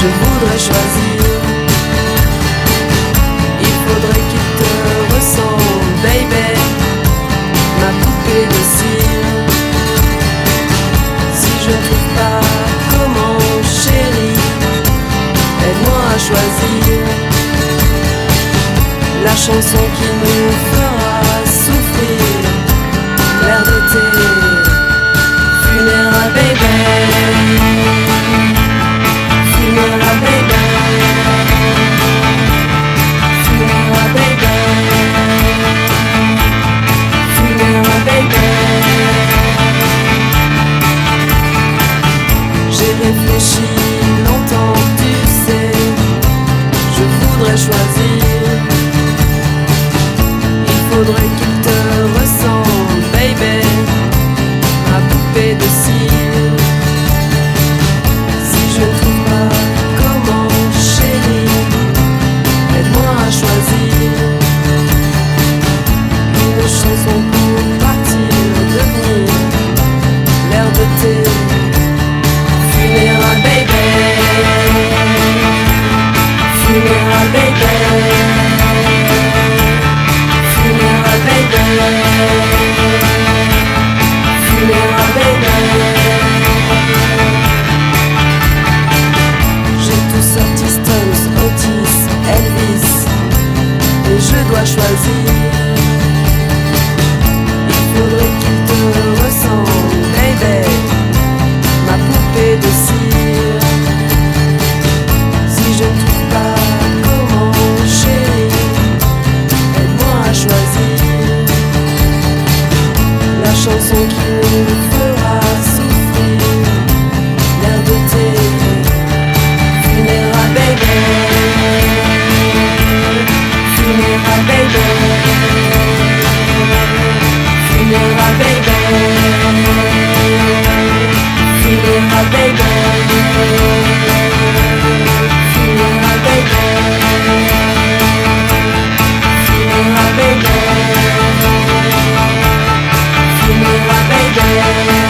je 0.00 0.08
voudrais 0.20 0.58
choisir. 0.58 1.20
Il 3.60 3.76
faudrait 3.84 4.24
qu'il 4.30 4.46
te 4.60 4.70
ressemble, 5.14 5.90
baby, 6.02 6.48
ma 7.80 7.90
poupée 8.00 8.46
de 8.54 8.60
cire. 8.76 9.36
Si 11.40 11.52
je 11.64 11.70
ne 11.70 11.80
trouve 11.86 12.08
pas 12.20 12.40
comment, 12.92 13.38
chérie, 13.80 14.40
aide-moi 15.66 16.02
à 16.14 16.18
choisir 16.18 16.98
la 19.24 19.34
chanson 19.34 19.82
qui 19.96 20.08
nous 20.22 20.52
fera. 20.70 21.05
Aide-moi 113.78 114.82
à 114.82 114.85
Thank 144.66 145.00
you. 145.00 145.05